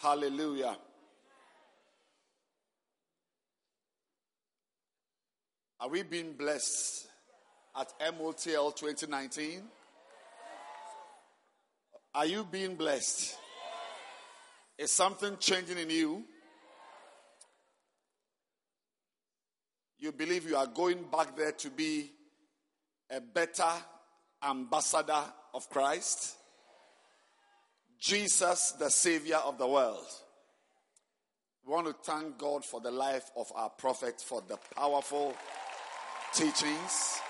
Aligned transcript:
Hallelujah. 0.00 0.78
Are 5.78 5.90
we 5.90 6.02
being 6.04 6.32
blessed 6.32 7.06
at 7.78 7.92
MOTL 8.00 8.74
2019? 8.74 9.60
Are 12.14 12.24
you 12.24 12.44
being 12.50 12.76
blessed? 12.76 13.36
Is 14.78 14.90
something 14.90 15.36
changing 15.38 15.76
in 15.76 15.90
you? 15.90 16.24
You 19.98 20.12
believe 20.12 20.48
you 20.48 20.56
are 20.56 20.66
going 20.66 21.04
back 21.12 21.36
there 21.36 21.52
to 21.52 21.68
be 21.68 22.10
a 23.10 23.20
better 23.20 23.70
ambassador 24.42 25.24
of 25.52 25.68
Christ? 25.68 26.36
Jesus, 28.00 28.72
the 28.72 28.90
Savior 28.90 29.36
of 29.36 29.58
the 29.58 29.66
world. 29.66 30.06
We 31.66 31.74
want 31.74 31.86
to 31.86 31.92
thank 31.92 32.38
God 32.38 32.64
for 32.64 32.80
the 32.80 32.90
life 32.90 33.30
of 33.36 33.52
our 33.54 33.68
prophet, 33.68 34.20
for 34.20 34.42
the 34.48 34.58
powerful 34.74 35.34
teachings. 36.32 37.20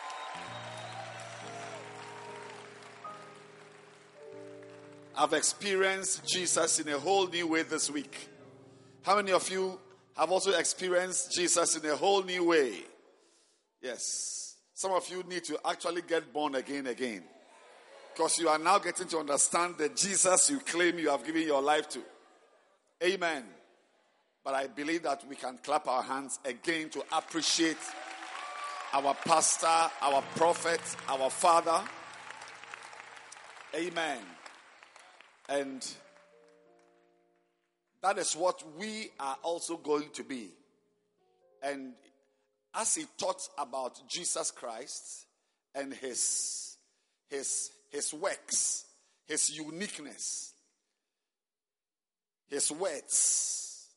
I've 5.17 5.33
experienced 5.33 6.25
Jesus 6.27 6.79
in 6.79 6.89
a 6.89 6.99
whole 6.99 7.27
new 7.27 7.49
way 7.49 7.65
this 7.65 7.91
week. 7.91 8.29
How 9.02 9.16
many 9.16 9.33
of 9.33 9.51
you 9.51 9.79
have 10.16 10.30
also 10.30 10.52
experienced 10.52 11.33
Jesus 11.33 11.77
in 11.77 11.91
a 11.91 11.97
whole 11.97 12.23
new 12.23 12.45
way? 12.45 12.75
Yes. 13.83 14.57
Some 14.73 14.93
of 14.93 15.07
you 15.11 15.25
need 15.25 15.45
to 15.45 15.59
actually 15.65 16.02
get 16.02 16.33
born 16.33 16.55
again 16.55 16.87
again. 16.87 17.25
Because 18.20 18.38
you 18.38 18.51
are 18.51 18.59
now 18.59 18.79
getting 18.79 19.09
to 19.09 19.19
understand 19.20 19.77
the 19.79 19.88
Jesus 19.88 20.51
you 20.51 20.59
claim 20.59 20.98
you 20.98 21.09
have 21.09 21.24
given 21.24 21.41
your 21.41 21.62
life 21.62 21.88
to. 21.88 22.01
Amen. 23.02 23.45
But 24.45 24.52
I 24.52 24.66
believe 24.66 25.05
that 25.05 25.27
we 25.27 25.37
can 25.37 25.56
clap 25.56 25.88
our 25.88 26.02
hands 26.02 26.38
again 26.45 26.90
to 26.90 27.02
appreciate 27.16 27.79
our 28.93 29.15
pastor, 29.24 29.90
our 30.02 30.21
prophet, 30.37 30.82
our 31.09 31.30
father. 31.30 31.80
Amen. 33.74 34.18
And 35.49 35.90
that 38.02 38.18
is 38.18 38.34
what 38.34 38.62
we 38.77 39.12
are 39.18 39.38
also 39.43 39.79
going 39.79 40.10
to 40.10 40.24
be. 40.24 40.51
And 41.62 41.95
as 42.74 42.96
he 42.96 43.07
taught 43.16 43.49
about 43.57 44.07
Jesus 44.10 44.51
Christ 44.51 45.24
and 45.74 45.95
his, 45.95 46.77
his, 47.30 47.71
his 47.91 48.15
works, 48.15 48.87
his 49.27 49.57
uniqueness, 49.57 50.52
his 52.49 52.71
words, 52.73 53.88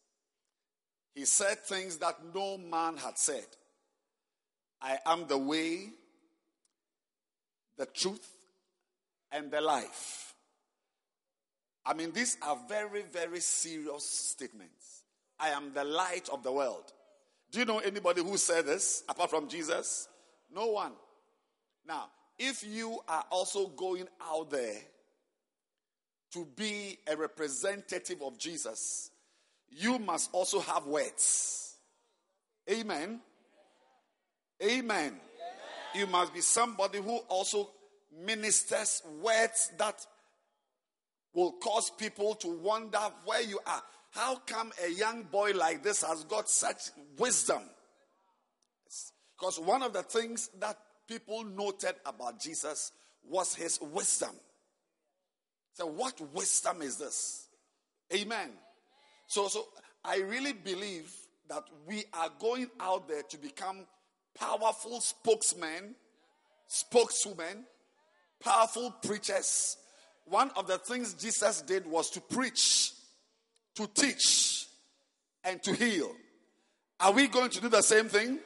he 1.16 1.25
said 1.25 1.59
things 1.59 1.97
that 1.97 2.17
no 2.33 2.58
man 2.58 2.97
had 2.97 3.17
said. 3.17 3.45
I 4.81 4.97
am 5.05 5.27
the 5.27 5.38
way, 5.38 5.89
the 7.77 7.86
truth, 7.86 8.27
and 9.31 9.49
the 9.52 9.61
life. 9.61 10.33
I 11.86 11.94
mean, 11.94 12.11
these 12.11 12.38
are 12.41 12.58
very, 12.67 13.03
very 13.03 13.39
serious 13.39 14.05
statements. 14.05 15.03
I 15.39 15.49
am 15.49 15.73
the 15.73 15.83
light 15.83 16.30
of 16.31 16.44
the 16.44 16.52
world. 16.52 16.91
Do 17.52 17.59
you 17.59 17.66
know 17.66 17.80
anybody 17.80 18.23
who 18.23 18.38
said 18.38 18.66
this 18.66 19.03
apart 19.08 19.30
from 19.30 19.47
Jesus? 19.47 20.08
No 20.53 20.67
one. 20.67 20.94
Now, 21.86 22.09
if 22.38 22.64
you 22.66 23.00
are 23.08 23.26
also 23.30 23.67
going 23.67 24.08
out 24.22 24.50
there 24.50 24.80
to 26.34 26.48
be 26.56 26.98
a 27.08 27.16
representative 27.16 28.22
of 28.22 28.38
Jesus, 28.38 29.12
you 29.70 30.00
must 30.00 30.30
also 30.34 30.59
have 30.59 30.86
words. 30.86 31.76
Amen. 32.70 33.20
Amen. 34.61 35.14
You 35.95 36.08
must 36.08 36.33
be 36.33 36.42
somebody 36.42 36.99
who 36.99 37.17
also 37.30 37.70
ministers 38.26 39.04
words 39.22 39.72
that 39.77 40.05
will 41.33 41.54
cause 41.54 41.89
people 41.89 42.36
to 42.36 42.48
wonder 42.48 42.99
where 43.26 43.42
you 43.42 43.60
are. 43.66 43.82
How 44.11 44.36
come 44.36 44.72
a 44.83 44.89
young 44.89 45.23
boy 45.23 45.52
like 45.54 45.83
this 45.83 46.04
has 46.04 46.23
got 46.26 46.49
such 46.49 46.92
wisdom? 47.17 47.64
Because 49.38 49.60
one 49.60 49.82
of 49.82 49.93
the 49.93 50.04
things 50.04 50.49
that 50.60 50.77
people 51.08 51.43
noted 51.43 51.95
about 52.05 52.39
Jesus 52.39 52.91
was 53.27 53.55
his 53.55 53.80
wisdom. 53.81 54.31
So, 55.73 55.87
what 55.87 56.19
wisdom 56.33 56.81
is 56.81 56.97
this? 56.97 57.47
Amen. 58.14 58.52
So, 59.27 59.47
so 59.47 59.65
I 60.05 60.17
really 60.17 60.53
believe 60.53 61.11
that 61.49 61.63
we 61.87 62.03
are 62.13 62.30
going 62.39 62.67
out 62.80 63.08
there 63.08 63.23
to 63.23 63.37
become 63.37 63.86
powerful 64.37 65.02
spokesmen, 65.02 65.95
spokeswomen, 66.67 67.65
powerful 68.39 68.92
preachers. 69.03 69.77
One 70.25 70.52
of 70.55 70.67
the 70.67 70.77
things 70.77 71.13
Jesus 71.13 71.61
did 71.61 71.86
was 71.86 72.09
to 72.11 72.21
preach, 72.21 72.92
to 73.75 73.87
teach, 73.87 74.67
and 75.43 75.61
to 75.63 75.73
heal. 75.73 76.11
Are 76.99 77.11
we 77.11 77.27
going 77.27 77.49
to 77.49 77.61
do 77.61 77.69
the 77.69 77.81
same 77.81 78.08
thing? 78.08 78.39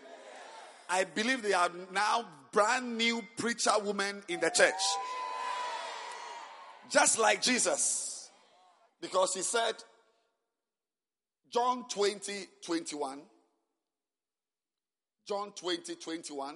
I 0.89 1.03
believe 1.03 1.43
they 1.43 1.53
are 1.53 1.69
now 1.91 2.25
brand 2.57 2.97
new 2.97 3.21
preacher 3.37 3.69
woman 3.83 4.23
in 4.29 4.39
the 4.39 4.49
church. 4.49 4.73
Just 6.89 7.19
like 7.19 7.39
Jesus. 7.39 8.31
Because 8.99 9.35
he 9.35 9.43
said, 9.43 9.75
John 11.53 11.85
20, 11.87 12.33
21. 12.65 13.21
John 15.27 15.51
20, 15.51 15.95
21. 15.97 16.55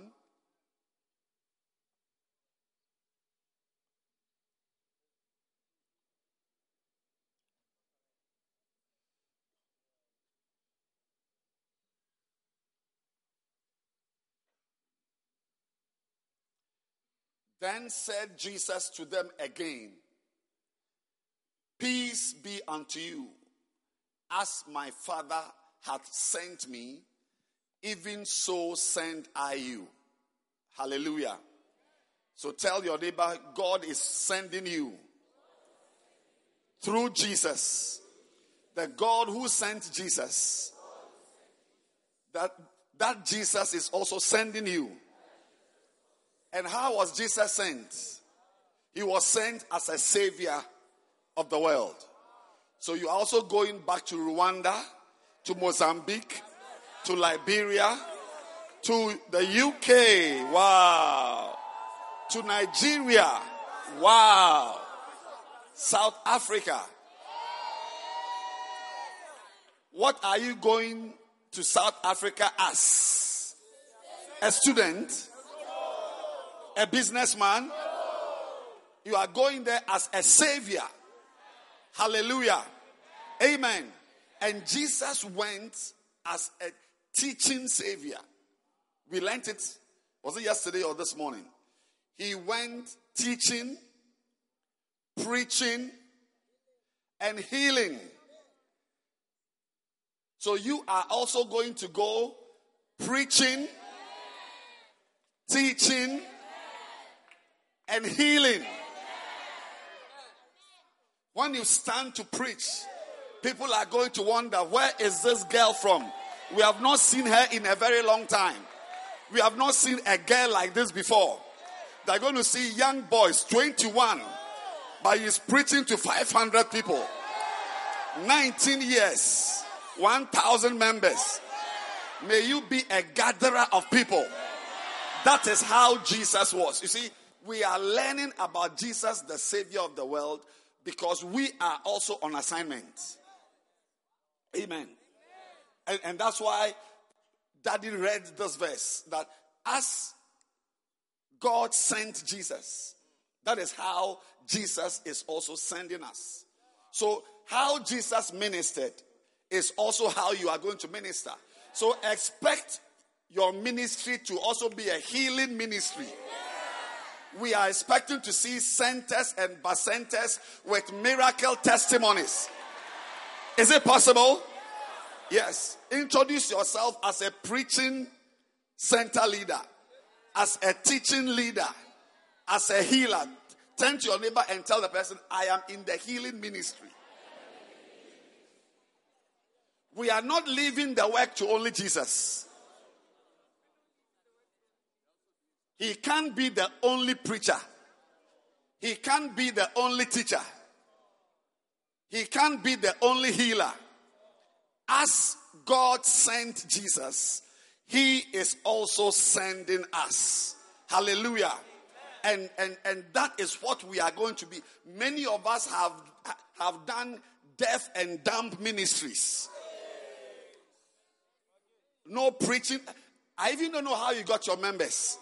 Then 17.61 17.91
said 17.91 18.37
Jesus 18.37 18.89
to 18.95 19.05
them 19.05 19.29
again, 19.39 19.91
Peace 21.77 22.33
be 22.33 22.59
unto 22.67 22.99
you. 22.99 23.27
As 24.31 24.63
my 24.71 24.89
Father 24.91 25.41
hath 25.81 26.07
sent 26.11 26.67
me, 26.67 27.01
even 27.83 28.25
so 28.25 28.73
send 28.75 29.27
I 29.35 29.55
you. 29.55 29.87
Hallelujah. 30.77 31.37
So 32.35 32.51
tell 32.51 32.83
your 32.83 32.97
neighbor, 32.97 33.37
God 33.55 33.83
is 33.85 33.99
sending 33.99 34.65
you 34.65 34.93
through 36.81 37.11
Jesus. 37.11 38.01
The 38.73 38.87
God 38.87 39.27
who 39.27 39.47
sent 39.47 39.91
Jesus. 39.91 40.71
That, 42.33 42.51
that 42.97 43.25
Jesus 43.25 43.73
is 43.73 43.89
also 43.89 44.17
sending 44.17 44.65
you. 44.65 44.91
And 46.53 46.67
how 46.67 46.95
was 46.95 47.17
Jesus 47.17 47.51
sent? 47.51 47.95
He 48.93 49.03
was 49.03 49.25
sent 49.25 49.65
as 49.71 49.87
a 49.89 49.97
savior 49.97 50.59
of 51.37 51.49
the 51.49 51.59
world. 51.59 51.95
So 52.79 52.93
you're 52.93 53.09
also 53.09 53.41
going 53.41 53.79
back 53.79 54.05
to 54.07 54.15
Rwanda, 54.15 54.75
to 55.45 55.55
Mozambique, 55.55 56.41
to 57.05 57.13
Liberia, 57.13 57.97
to 58.83 59.19
the 59.29 59.39
UK. 59.39 60.51
Wow. 60.53 61.57
To 62.31 62.41
Nigeria. 62.43 63.29
Wow. 63.99 64.79
South 65.73 66.15
Africa. 66.25 66.81
What 69.93 70.19
are 70.23 70.37
you 70.37 70.55
going 70.55 71.13
to 71.51 71.63
South 71.63 71.95
Africa 72.03 72.49
as? 72.59 73.55
A 74.41 74.51
student? 74.51 75.29
A 76.77 76.87
businessman? 76.87 77.71
You 79.03 79.15
are 79.15 79.27
going 79.27 79.63
there 79.63 79.81
as 79.89 80.09
a 80.13 80.21
savior. 80.23 80.83
Hallelujah. 81.93 82.61
Amen. 83.43 83.85
And 84.41 84.65
Jesus 84.65 85.25
went 85.25 85.75
as 86.25 86.51
a 86.61 86.71
teaching 87.13 87.67
savior. 87.67 88.17
We 89.09 89.19
learned 89.19 89.47
it, 89.47 89.61
was 90.23 90.37
it 90.37 90.43
yesterday 90.43 90.83
or 90.83 90.95
this 90.95 91.15
morning? 91.15 91.43
He 92.17 92.35
went 92.35 92.95
teaching, 93.15 93.77
preaching, 95.23 95.91
and 97.19 97.39
healing. 97.39 97.99
So 100.37 100.55
you 100.55 100.83
are 100.87 101.05
also 101.09 101.43
going 101.43 101.73
to 101.75 101.87
go 101.87 102.35
preaching, 102.99 103.67
teaching, 105.49 106.21
and 107.91 108.05
healing. 108.05 108.63
When 111.33 111.53
you 111.53 111.63
stand 111.63 112.15
to 112.15 112.25
preach, 112.25 112.67
People 113.41 113.73
are 113.73 113.85
going 113.85 114.11
to 114.11 114.21
wonder, 114.21 114.57
where 114.57 114.91
is 114.99 115.23
this 115.23 115.43
girl 115.45 115.73
from? 115.73 116.05
We 116.55 116.61
have 116.61 116.81
not 116.81 116.99
seen 116.99 117.25
her 117.25 117.45
in 117.51 117.65
a 117.65 117.75
very 117.75 118.03
long 118.03 118.27
time. 118.27 118.57
We 119.33 119.39
have 119.39 119.57
not 119.57 119.73
seen 119.73 119.99
a 120.05 120.17
girl 120.17 120.51
like 120.51 120.73
this 120.73 120.91
before. 120.91 121.39
They're 122.05 122.19
going 122.19 122.35
to 122.35 122.43
see 122.43 122.73
young 122.73 123.01
boys, 123.01 123.43
21, 123.45 124.21
but 125.03 125.19
he's 125.19 125.39
preaching 125.39 125.85
to 125.85 125.97
500 125.97 126.69
people. 126.69 127.03
19 128.27 128.81
years, 128.81 129.63
1,000 129.97 130.77
members. 130.77 131.39
May 132.27 132.45
you 132.45 132.61
be 132.69 132.83
a 132.91 133.01
gatherer 133.01 133.65
of 133.71 133.89
people. 133.89 134.25
That 135.25 135.47
is 135.47 135.61
how 135.61 135.97
Jesus 136.03 136.53
was. 136.53 136.81
You 136.81 136.87
see, 136.87 137.09
we 137.45 137.63
are 137.63 137.79
learning 137.79 138.33
about 138.39 138.77
Jesus, 138.77 139.21
the 139.21 139.37
Savior 139.37 139.81
of 139.81 139.95
the 139.95 140.05
world, 140.05 140.41
because 140.83 141.23
we 141.23 141.49
are 141.59 141.79
also 141.85 142.17
on 142.21 142.35
assignment. 142.35 143.17
Amen. 144.57 144.87
And, 145.87 145.99
and 146.03 146.19
that's 146.19 146.39
why 146.39 146.73
Daddy 147.63 147.89
read 147.89 148.23
this 148.37 148.55
verse 148.55 149.03
that 149.11 149.27
as 149.65 150.13
God 151.39 151.73
sent 151.73 152.23
Jesus, 152.25 152.95
that 153.45 153.57
is 153.57 153.71
how 153.71 154.19
Jesus 154.47 155.01
is 155.05 155.23
also 155.27 155.55
sending 155.55 156.03
us. 156.03 156.45
So, 156.91 157.23
how 157.45 157.83
Jesus 157.83 158.33
ministered 158.33 158.93
is 159.49 159.73
also 159.77 160.09
how 160.09 160.31
you 160.33 160.49
are 160.49 160.57
going 160.57 160.77
to 160.77 160.87
minister. 160.87 161.31
So, 161.73 161.95
expect 162.11 162.79
your 163.29 163.53
ministry 163.53 164.19
to 164.25 164.39
also 164.39 164.69
be 164.69 164.89
a 164.89 164.97
healing 164.97 165.57
ministry. 165.57 166.07
We 167.39 167.53
are 167.53 167.69
expecting 167.69 168.21
to 168.21 168.33
see 168.33 168.59
centers 168.59 169.33
and 169.37 169.55
centers 169.75 170.39
with 170.65 170.91
miracle 171.01 171.55
testimonies. 171.55 172.49
Is 173.57 173.71
it 173.71 173.83
possible? 173.83 174.41
Yes. 175.29 175.77
Introduce 175.91 176.51
yourself 176.51 176.97
as 177.03 177.21
a 177.21 177.31
preaching 177.31 178.07
center 178.75 179.25
leader, 179.27 179.59
as 180.35 180.59
a 180.61 180.73
teaching 180.73 181.27
leader, 181.35 181.67
as 182.47 182.69
a 182.69 182.83
healer. 182.83 183.25
Turn 183.77 183.97
to 183.97 184.09
your 184.09 184.19
neighbor 184.19 184.43
and 184.49 184.65
tell 184.65 184.81
the 184.81 184.89
person, 184.89 185.17
I 185.29 185.45
am 185.45 185.61
in 185.69 185.85
the 185.85 185.93
healing 185.93 186.41
ministry. 186.41 186.89
We 189.95 190.09
are 190.09 190.21
not 190.21 190.47
leaving 190.47 190.95
the 190.95 191.07
work 191.07 191.35
to 191.35 191.47
only 191.47 191.71
Jesus. 191.71 192.45
He 195.81 195.95
can't 195.95 196.35
be 196.35 196.49
the 196.49 196.69
only 196.83 197.15
preacher. 197.15 197.57
He 198.79 198.93
can't 198.93 199.35
be 199.35 199.49
the 199.49 199.67
only 199.75 200.05
teacher. 200.05 200.39
He 202.07 202.25
can't 202.25 202.63
be 202.63 202.75
the 202.75 202.93
only 203.01 203.31
healer. 203.31 203.71
As 204.87 205.35
God 205.65 206.05
sent 206.05 206.67
Jesus, 206.69 207.41
He 207.87 208.19
is 208.31 208.57
also 208.63 209.09
sending 209.09 209.83
us. 209.91 210.55
Hallelujah. 210.87 211.53
And, 212.25 212.51
and, 212.59 212.77
and 212.85 213.03
that 213.13 213.39
is 213.39 213.55
what 213.55 213.83
we 213.83 213.99
are 213.99 214.11
going 214.11 214.35
to 214.35 214.45
be. 214.45 214.57
Many 214.85 215.25
of 215.25 215.47
us 215.47 215.65
have, 215.65 215.93
have 216.59 216.85
done 216.85 217.19
deaf 217.57 217.89
and 217.95 218.23
dumb 218.23 218.51
ministries. 218.59 219.49
No 222.05 222.29
preaching. 222.29 222.81
I 223.35 223.53
even 223.53 223.71
don't 223.71 223.85
know 223.85 223.95
how 223.95 224.11
you 224.11 224.21
got 224.23 224.45
your 224.45 224.57
members. 224.57 225.17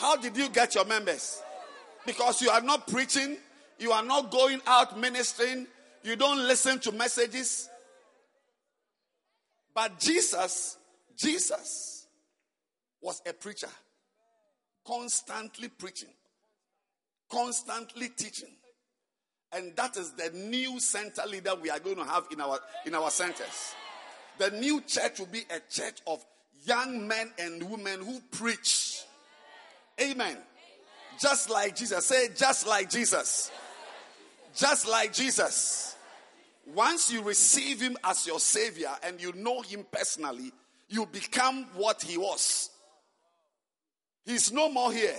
How 0.00 0.16
did 0.16 0.34
you 0.34 0.48
get 0.48 0.74
your 0.74 0.86
members? 0.86 1.42
Because 2.06 2.40
you 2.40 2.48
are 2.48 2.62
not 2.62 2.88
preaching, 2.88 3.36
you 3.78 3.92
are 3.92 4.02
not 4.02 4.30
going 4.30 4.62
out 4.66 4.98
ministering, 4.98 5.66
you 6.02 6.16
don't 6.16 6.38
listen 6.38 6.78
to 6.80 6.92
messages. 6.92 7.68
But 9.74 10.00
Jesus, 10.00 10.78
Jesus 11.14 12.06
was 13.02 13.20
a 13.28 13.34
preacher, 13.34 13.68
constantly 14.86 15.68
preaching, 15.68 16.08
constantly 17.30 18.08
teaching. 18.08 18.56
And 19.52 19.76
that 19.76 19.98
is 19.98 20.12
the 20.12 20.30
new 20.34 20.80
center 20.80 21.26
leader 21.26 21.54
we 21.60 21.68
are 21.68 21.78
going 21.78 21.96
to 21.96 22.04
have 22.04 22.26
in 22.30 22.40
our 22.40 22.58
in 22.86 22.94
our 22.94 23.10
centers. 23.10 23.74
The 24.38 24.50
new 24.52 24.80
church 24.80 25.18
will 25.18 25.26
be 25.26 25.42
a 25.54 25.60
church 25.70 25.98
of 26.06 26.24
young 26.64 27.06
men 27.06 27.30
and 27.38 27.62
women 27.70 28.00
who 28.00 28.20
preach 28.30 28.89
Amen. 30.00 30.36
Just 31.18 31.50
like 31.50 31.76
Jesus. 31.76 32.06
Say, 32.06 32.28
just 32.34 32.66
like 32.66 32.88
Jesus. 32.88 33.50
Just 34.54 34.88
like 34.88 35.12
Jesus. 35.12 35.96
Once 36.74 37.12
you 37.12 37.22
receive 37.22 37.80
him 37.80 37.96
as 38.04 38.26
your 38.26 38.40
savior 38.40 38.90
and 39.02 39.20
you 39.20 39.32
know 39.32 39.60
him 39.60 39.84
personally, 39.90 40.52
you 40.88 41.06
become 41.06 41.66
what 41.74 42.02
he 42.02 42.16
was. 42.16 42.70
He's 44.24 44.52
no 44.52 44.70
more 44.70 44.92
here. 44.92 45.16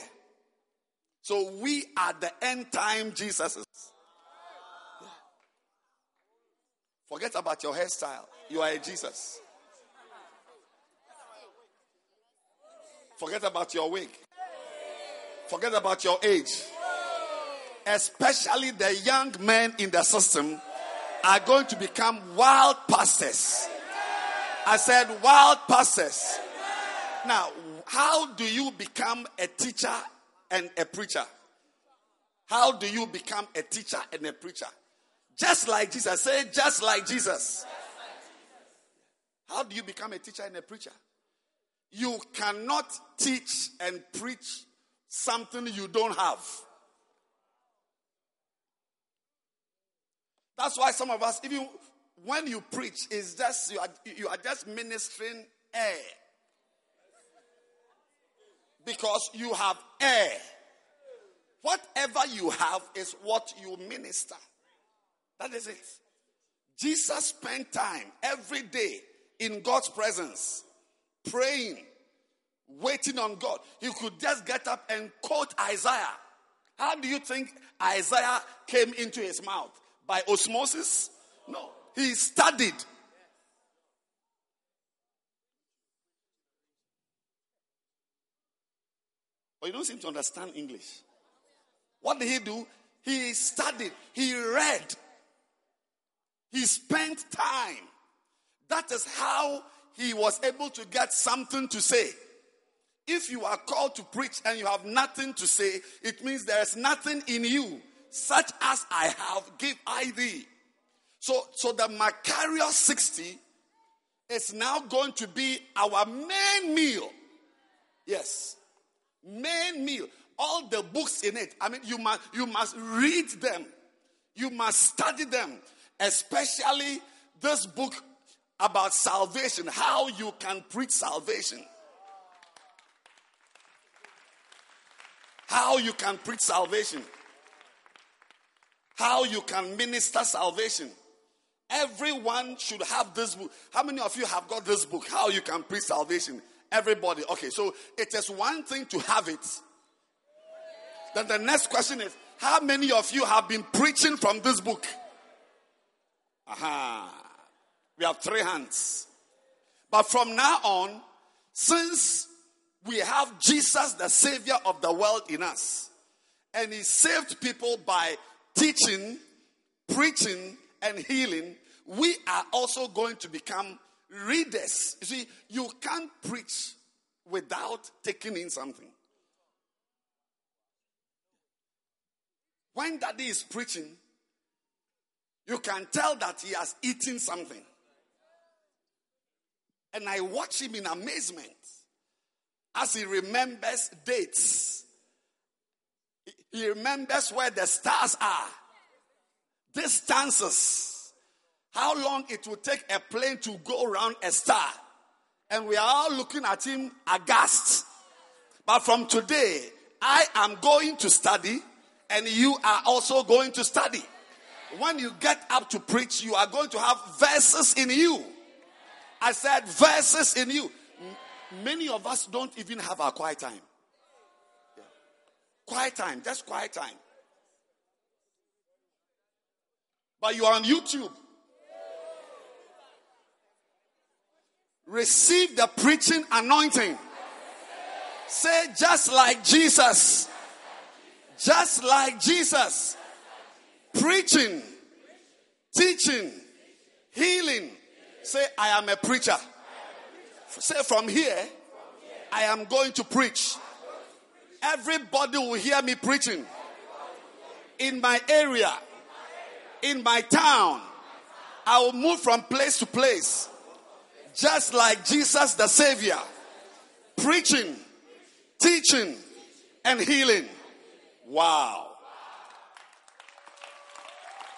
So 1.22 1.52
we 1.62 1.86
are 1.98 2.14
the 2.20 2.32
end 2.44 2.72
time 2.72 3.12
Jesuses. 3.12 3.66
Forget 7.08 7.34
about 7.36 7.62
your 7.62 7.74
hairstyle. 7.74 8.26
You 8.50 8.62
are 8.62 8.70
a 8.70 8.80
Jesus. 8.80 9.40
Forget 13.18 13.44
about 13.44 13.74
your 13.74 13.92
wig. 13.92 14.10
Forget 15.52 15.74
about 15.74 16.02
your 16.06 16.18
age. 16.24 16.64
Especially 17.86 18.72
the 18.72 18.96
young 19.04 19.36
men 19.42 19.76
in 19.80 19.90
the 19.90 20.02
system 20.02 20.62
are 21.26 21.42
going 21.42 21.66
to 21.66 21.76
become 21.76 22.22
wild 22.38 22.78
pastors. 22.88 23.68
I 24.66 24.78
said 24.78 25.10
wild 25.22 25.58
pastors. 25.68 26.40
Now, 27.28 27.50
how 27.86 28.34
do 28.36 28.46
you 28.46 28.72
become 28.72 29.28
a 29.38 29.48
teacher 29.48 29.92
and 30.52 30.70
a 30.78 30.86
preacher? 30.86 31.26
How 32.46 32.78
do 32.78 32.90
you 32.90 33.06
become 33.08 33.46
a 33.54 33.62
teacher 33.62 34.00
and 34.14 34.26
a 34.26 34.32
preacher? 34.32 34.68
Just 35.38 35.68
like 35.68 35.92
Jesus. 35.92 36.22
Say, 36.22 36.46
just 36.54 36.82
like 36.82 37.06
Jesus. 37.06 37.66
How 39.50 39.64
do 39.64 39.76
you 39.76 39.84
become 39.84 40.14
a 40.14 40.20
teacher 40.20 40.44
and 40.46 40.56
a 40.56 40.62
preacher? 40.62 40.94
You 41.92 42.18
cannot 42.32 42.90
teach 43.18 43.72
and 43.82 44.02
preach 44.18 44.64
something 45.12 45.68
you 45.68 45.90
don't 45.90 46.18
have. 46.18 46.40
That's 50.58 50.78
why 50.78 50.92
some 50.92 51.12
of 51.12 51.22
us, 51.22 51.42
even 51.44 51.68
when 52.24 52.48
you 52.48 52.62
preach, 52.72 53.08
is 53.12 53.36
just 53.36 53.72
you 53.74 53.80
are, 53.80 53.88
you 54.16 54.28
are 54.30 54.38
just 54.38 54.68
ministering 54.68 55.46
air. 55.74 55.96
Because 58.86 59.30
you 59.34 59.54
have 59.54 59.78
air. 60.00 60.32
Whatever 61.62 62.26
you 62.34 62.50
have 62.50 62.82
is 62.96 63.14
what 63.22 63.54
you 63.62 63.78
minister. 63.88 64.36
That 65.40 65.54
is 65.54 65.68
it. 65.68 65.86
Jesus 66.80 67.26
spent 67.26 67.72
time 67.72 68.06
every 68.24 68.64
day 68.64 69.02
in 69.40 69.62
God's 69.62 69.90
presence, 69.90 70.64
praying, 71.30 71.80
waiting 72.80 73.20
on 73.20 73.36
God. 73.36 73.60
He 73.80 73.90
could 73.94 74.20
just 74.20 74.46
get 74.46 74.68
up 74.68 74.90
and 74.90 75.12
quote 75.22 75.54
Isaiah. 75.60 76.16
How 76.78 76.96
do 76.96 77.08
you 77.08 77.20
think 77.20 77.54
Isaiah 77.82 78.42
came 78.68 78.94
into 78.94 79.22
his 79.22 79.44
mouth? 79.46 79.72
By 80.08 80.22
osmosis? 80.28 81.10
No. 81.48 81.70
He 81.96 82.14
studied. 82.16 82.74
But 89.60 89.68
you 89.68 89.74
don't 89.74 89.86
seem 89.86 90.00
to 90.00 90.08
understand 90.08 90.54
English. 90.56 91.02
What 92.02 92.20
did 92.20 92.30
he 92.30 92.40
do? 92.40 92.66
He 93.04 93.34
studied, 93.34 93.92
he 94.14 94.36
read, 94.36 94.96
he 96.52 96.66
spent 96.66 97.26
time. 97.32 97.88
That 98.70 98.92
is 98.92 99.06
how 99.06 99.64
he 99.98 100.14
was 100.14 100.40
able 100.44 100.70
to 100.72 100.86
get 100.88 101.14
something 101.14 101.68
to 101.70 101.82
say. 101.82 102.10
If 103.08 103.32
you 103.32 103.44
are 103.44 103.58
called 103.58 103.96
to 103.96 104.04
preach 104.04 104.42
and 104.46 104.60
you 104.60 104.66
have 104.66 104.86
nothing 104.86 105.34
to 105.36 105.48
say, 105.48 105.80
it 106.02 106.24
means 106.24 106.46
there 106.46 106.62
is 106.62 106.76
nothing 106.76 107.24
in 107.28 107.44
you. 107.44 107.82
Such 108.10 108.52
as 108.62 108.86
I 108.92 109.08
have, 109.18 109.52
give 109.58 109.76
I 109.88 110.12
thee. 110.12 110.46
So, 111.20 111.48
so 111.54 111.72
the 111.72 111.84
Macarius 111.84 112.72
60 112.72 113.38
is 114.30 114.54
now 114.54 114.80
going 114.82 115.14
to 115.14 115.28
be 115.28 115.60
our 115.76 116.06
main 116.06 116.76
meal. 116.76 117.10
Yes. 118.06 118.56
Main 119.24 119.86
meal. 119.86 120.08
All 120.38 120.68
the 120.68 120.84
books 120.84 121.24
in 121.24 121.38
it. 121.38 121.56
I 121.62 121.70
mean, 121.70 121.82
you 121.84 121.98
must, 121.98 122.22
you 122.34 122.46
must 122.48 122.76
read 122.78 123.30
them. 123.42 123.66
You 124.36 124.50
must 124.50 124.82
study 124.82 125.26
them. 125.26 125.60
Especially 126.00 127.00
this 127.40 127.66
book 127.66 127.94
about 128.60 128.94
salvation, 128.94 129.68
how 129.68 130.08
you 130.08 130.34
can 130.40 130.64
preach 130.70 130.92
salvation. 130.92 131.64
How 135.52 135.78
you 135.78 135.92
can 135.92 136.18
preach 136.18 136.40
salvation, 136.40 137.02
how 138.96 139.26
you 139.26 139.42
can 139.42 139.76
minister 139.76 140.24
salvation. 140.24 140.90
Everyone 141.70 142.56
should 142.58 142.82
have 142.84 143.14
this 143.14 143.36
book. 143.36 143.52
How 143.72 143.84
many 143.84 144.02
of 144.02 144.16
you 144.16 144.26
have 144.26 144.48
got 144.48 144.66
this 144.66 144.86
book? 144.86 145.06
How 145.10 145.30
you 145.30 145.42
can 145.42 145.64
preach 145.64 145.84
salvation? 145.84 146.42
Everybody. 146.72 147.24
Okay, 147.30 147.50
so 147.50 147.76
it 147.98 148.14
is 148.14 148.30
one 148.30 148.64
thing 148.64 148.86
to 148.88 149.00
have 149.00 149.28
it. 149.28 149.46
Then 151.16 151.28
the 151.28 151.38
next 151.38 151.70
question 151.70 152.00
is 152.00 152.16
how 152.38 152.62
many 152.62 152.92
of 152.92 153.12
you 153.12 153.26
have 153.26 153.50
been 153.50 153.64
preaching 153.64 154.16
from 154.18 154.40
this 154.40 154.62
book? 154.62 154.86
Aha. 156.48 157.14
We 157.98 158.06
have 158.06 158.18
three 158.18 158.42
hands. 158.42 159.08
But 159.90 160.04
from 160.04 160.36
now 160.36 160.60
on, 160.64 161.02
since 161.54 162.28
we 162.86 163.00
have 163.00 163.40
Jesus, 163.40 163.94
the 163.94 164.10
Savior 164.10 164.56
of 164.66 164.82
the 164.82 164.92
world, 164.92 165.24
in 165.30 165.44
us, 165.44 165.90
and 166.54 166.74
He 166.74 166.84
saved 166.84 167.40
people 167.42 167.78
by 167.86 168.16
teaching, 168.56 169.18
preaching, 169.88 170.58
and 170.82 170.98
healing, 170.98 171.56
we 171.86 172.16
are 172.28 172.46
also 172.52 172.88
going 172.88 173.16
to 173.18 173.30
become 173.30 173.78
readers. 174.26 174.98
You 175.02 175.08
see, 175.08 175.28
you 175.50 175.70
can't 175.82 176.10
preach 176.28 176.74
without 177.30 177.90
taking 178.04 178.38
in 178.38 178.50
something. 178.50 178.88
When 182.74 183.00
daddy 183.00 183.26
is 183.26 183.44
preaching, 183.44 183.90
you 185.48 185.60
can 185.60 185.88
tell 185.92 186.16
that 186.16 186.42
he 186.42 186.54
has 186.54 186.76
eaten 186.82 187.20
something. 187.20 187.62
And 189.94 190.08
I 190.08 190.22
watch 190.22 190.62
him 190.62 190.76
in 190.76 190.86
amazement 190.86 191.50
as 192.76 192.94
he 192.94 193.06
remembers 193.06 193.90
dates. 194.06 194.86
He 196.52 196.68
remembers 196.68 197.32
where 197.32 197.50
the 197.50 197.66
stars 197.66 198.18
are, 198.20 198.48
distances, 199.74 201.14
how 201.72 201.96
long 201.96 202.26
it 202.30 202.46
will 202.48 202.58
take 202.58 202.84
a 202.94 203.00
plane 203.00 203.38
to 203.40 203.58
go 203.64 203.86
around 203.86 204.16
a 204.24 204.32
star. 204.32 204.68
And 205.50 205.68
we 205.68 205.78
are 205.78 205.88
all 205.88 206.14
looking 206.14 206.46
at 206.46 206.66
him 206.66 206.92
aghast. 207.14 207.86
But 208.66 208.80
from 208.80 209.08
today, 209.08 209.70
I 210.02 210.26
am 210.36 210.58
going 210.62 210.98
to 210.98 211.10
study, 211.10 211.60
and 212.10 212.28
you 212.28 212.58
are 212.64 212.84
also 212.86 213.24
going 213.24 213.52
to 213.54 213.64
study. 213.64 214.04
When 214.78 215.00
you 215.00 215.12
get 215.20 215.46
up 215.50 215.70
to 215.72 215.80
preach, 215.80 216.24
you 216.24 216.36
are 216.36 216.48
going 216.48 216.70
to 216.70 216.80
have 216.80 216.98
verses 217.18 217.74
in 217.76 217.90
you. 217.90 218.24
I 219.22 219.34
said, 219.34 219.66
verses 219.68 220.36
in 220.36 220.50
you. 220.50 220.72
Many 221.64 221.90
of 221.90 222.08
us 222.08 222.28
don't 222.28 222.52
even 222.58 222.80
have 222.80 223.02
our 223.02 223.12
quiet 223.12 223.40
time. 223.40 223.60
Yeah. 224.78 224.84
Quiet 225.66 225.96
time, 225.96 226.22
just 226.24 226.46
quiet 226.46 226.74
time. 226.74 226.96
But 230.22 230.36
you 230.36 230.46
are 230.46 230.54
on 230.54 230.64
YouTube. 230.64 231.12
Receive 234.88 235.56
the 235.56 235.68
preaching 235.78 236.24
anointing. 236.32 236.98
Say, 238.28 238.66
just 238.78 239.12
like 239.12 239.44
Jesus. 239.44 240.30
Just 241.38 241.84
like 241.84 242.20
Jesus. 242.20 242.96
Preaching, 243.94 244.62
teaching, 245.74 246.32
healing, 247.12 247.72
Say, 248.24 248.46
I 248.58 248.78
am 248.78 248.88
a 248.88 248.96
preacher. 248.96 249.36
Say, 250.60 250.82
from 250.84 251.08
here, 251.08 251.38
I 252.32 252.44
am 252.44 252.66
going 252.66 252.92
to 252.94 253.04
preach. 253.04 253.56
Everybody 254.62 255.38
will 255.38 255.54
hear 255.54 255.82
me 255.82 255.96
preaching. 255.96 256.46
In 257.80 258.00
my 258.00 258.22
area, 258.30 258.72
in 259.82 260.04
my 260.04 260.22
town, 260.22 260.82
I 261.66 261.80
will 261.80 261.94
move 261.94 262.20
from 262.20 262.44
place 262.44 262.80
to 262.80 262.86
place. 262.86 263.50
Just 264.36 264.74
like 264.74 265.06
Jesus 265.06 265.56
the 265.56 265.68
Savior. 265.68 266.20
Preaching, 267.18 267.76
teaching, 268.60 269.16
and 269.84 270.00
healing. 270.00 270.46
Wow. 271.26 271.88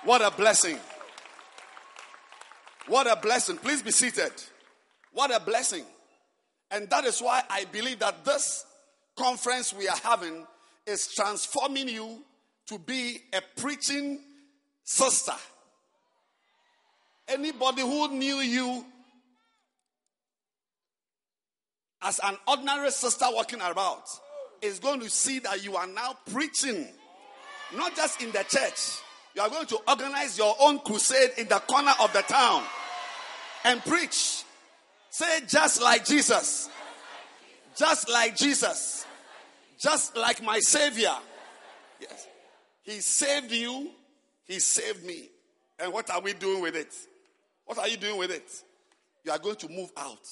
What 0.03 0.21
a 0.21 0.31
blessing. 0.31 0.77
What 2.87 3.07
a 3.07 3.15
blessing. 3.15 3.57
Please 3.57 3.81
be 3.81 3.91
seated. 3.91 4.31
What 5.13 5.33
a 5.33 5.39
blessing. 5.39 5.85
And 6.71 6.89
that 6.89 7.05
is 7.05 7.21
why 7.21 7.43
I 7.49 7.65
believe 7.65 7.99
that 7.99 8.25
this 8.25 8.65
conference 9.15 9.73
we 9.73 9.87
are 9.87 9.97
having 9.97 10.45
is 10.85 11.13
transforming 11.13 11.87
you 11.87 12.23
to 12.67 12.79
be 12.79 13.19
a 13.31 13.41
preaching 13.61 14.19
sister. 14.83 15.33
Anybody 17.27 17.81
who 17.81 18.09
knew 18.09 18.37
you 18.37 18.85
as 22.01 22.19
an 22.23 22.35
ordinary 22.47 22.91
sister 22.91 23.25
walking 23.29 23.61
about 23.61 24.03
is 24.61 24.79
going 24.79 24.99
to 24.99 25.09
see 25.09 25.39
that 25.39 25.63
you 25.63 25.75
are 25.75 25.87
now 25.87 26.17
preaching, 26.31 26.87
not 27.75 27.95
just 27.95 28.21
in 28.21 28.31
the 28.31 28.43
church, 28.49 28.99
you 29.35 29.41
are 29.41 29.49
going 29.49 29.65
to 29.67 29.77
organize 29.87 30.37
your 30.37 30.55
own 30.59 30.79
crusade 30.79 31.31
in 31.37 31.47
the 31.47 31.59
corner 31.59 31.93
of 32.01 32.11
the 32.13 32.21
town 32.21 32.63
and 33.63 33.83
preach. 33.85 34.43
Say, 35.13 35.41
just 35.47 35.79
like 35.79 36.05
Jesus. 36.05 36.71
Just 37.77 38.09
like 38.09 38.35
Jesus. 38.35 39.05
Just 39.79 40.17
like 40.17 40.41
my 40.41 40.57
Savior. 40.57 41.13
Yes. 41.99 42.27
He 42.81 42.99
saved 42.99 43.51
you. 43.51 43.91
He 44.45 44.59
saved 44.59 45.05
me. 45.05 45.29
And 45.77 45.93
what 45.93 46.09
are 46.09 46.19
we 46.19 46.33
doing 46.33 46.63
with 46.63 46.75
it? 46.75 46.91
What 47.67 47.77
are 47.77 47.87
you 47.87 47.97
doing 47.97 48.17
with 48.17 48.31
it? 48.31 48.63
You 49.23 49.31
are 49.31 49.37
going 49.37 49.57
to 49.57 49.69
move 49.69 49.91
out 49.95 50.27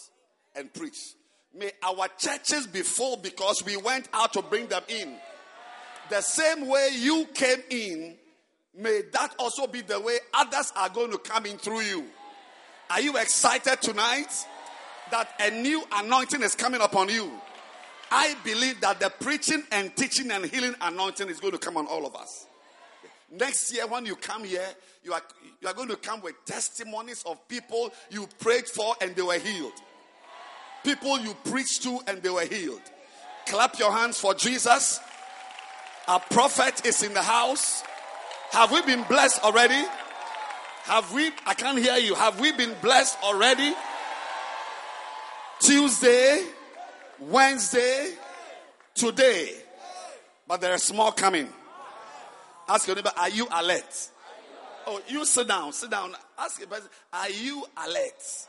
and 0.56 0.74
preach. 0.74 1.14
May 1.54 1.70
our 1.84 2.08
churches 2.18 2.66
be 2.66 2.82
full 2.82 3.18
because 3.18 3.64
we 3.64 3.78
went 3.78 4.10
out 4.12 4.34
to 4.34 4.42
bring 4.42 4.66
them 4.66 4.82
in. 4.88 5.16
The 6.10 6.22
same 6.22 6.68
way 6.68 6.90
you 6.94 7.28
came 7.36 7.62
in, 7.70 8.16
May 8.76 9.04
that 9.14 9.36
also 9.38 9.68
be 9.68 9.82
the 9.82 10.00
way 10.00 10.18
others 10.34 10.74
are 10.76 10.90
going 10.90 11.12
to 11.12 11.20
come 11.20 11.46
in 11.46 11.60
through 11.60 11.82
you. 11.82 12.06
Are 12.90 13.02
you 13.02 13.18
excited 13.18 13.80
tonight 13.80 14.48
that 15.12 15.30
a 15.40 15.52
new 15.52 15.84
anointing 15.94 16.42
is 16.42 16.56
coming 16.56 16.82
upon 16.82 17.10
you? 17.10 17.32
I 18.12 18.36
believe 18.44 18.82
that 18.82 19.00
the 19.00 19.10
preaching 19.10 19.64
and 19.72 19.96
teaching 19.96 20.32
and 20.32 20.46
healing 20.46 20.76
anointing 20.82 21.30
is 21.30 21.40
going 21.40 21.54
to 21.54 21.60
come 21.60 21.78
on 21.78 21.88
all 21.88 22.06
of 22.06 22.16
us. 22.16 22.46
Next 23.32 23.74
year, 23.74 23.88
when 23.88 24.06
you 24.06 24.18
come 24.18 24.44
here, 24.44 24.68
you 25.04 25.14
are, 25.14 25.22
you 25.62 25.68
are 25.70 25.74
going 25.74 25.88
to 25.88 25.96
come 25.96 26.22
with 26.22 26.36
testimonies 26.46 27.24
of 27.26 27.48
people 27.48 27.94
you 28.10 28.28
prayed 28.40 28.68
for 28.68 28.94
and 29.02 29.16
they 29.16 29.22
were 29.22 29.40
healed. 29.40 29.72
People 30.84 31.20
you 31.20 31.34
preached 31.46 31.84
to 31.84 32.00
and 32.08 32.22
they 32.22 32.30
were 32.30 32.46
healed. 32.46 32.82
Clap 33.48 33.80
your 33.80 33.92
hands 33.92 34.20
for 34.20 34.34
Jesus. 34.34 35.00
Our 36.08 36.20
prophet 36.20 36.86
is 36.86 37.04
in 37.04 37.14
the 37.14 37.22
house. 37.22 37.84
Have 38.52 38.72
we 38.72 38.82
been 38.82 39.04
blessed 39.04 39.42
already? 39.44 39.82
Have 40.84 41.14
we, 41.14 41.32
I 41.46 41.54
can't 41.54 41.80
hear 41.80 41.96
you. 41.96 42.16
Have 42.16 42.40
we 42.42 42.52
been 42.52 42.76
blessed 42.82 43.18
already? 43.24 43.74
Tuesday, 45.62 46.44
Wednesday, 47.20 48.14
today. 48.96 49.54
But 50.48 50.60
there 50.60 50.74
is 50.74 50.92
more 50.94 51.12
coming. 51.12 51.48
Ask 52.68 52.88
your 52.88 52.96
neighbor, 52.96 53.12
are 53.16 53.30
you 53.30 53.48
alert? 53.54 54.10
Oh, 54.88 55.00
you 55.08 55.24
sit 55.26 55.48
down, 55.48 55.72
sit 55.72 55.92
down. 55.92 56.16
Ask 56.38 56.60
your 56.60 56.68
person, 56.68 56.90
are 57.14 57.30
you 57.30 57.64
alert? 57.86 58.48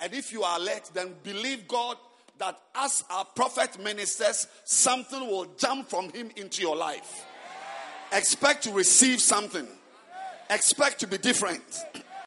And 0.00 0.12
if 0.12 0.32
you 0.32 0.42
are 0.42 0.58
alert, 0.58 0.90
then 0.92 1.14
believe 1.22 1.68
God 1.68 1.96
that 2.38 2.58
as 2.74 3.04
our 3.08 3.24
prophet 3.24 3.82
ministers, 3.82 4.46
something 4.64 5.20
will 5.26 5.46
jump 5.56 5.88
from 5.88 6.10
him 6.10 6.30
into 6.36 6.62
your 6.62 6.76
life. 6.76 7.24
Expect 8.12 8.64
to 8.64 8.72
receive 8.72 9.20
something. 9.20 9.66
Expect 10.50 11.00
to 11.00 11.06
be 11.06 11.18
different. 11.18 11.62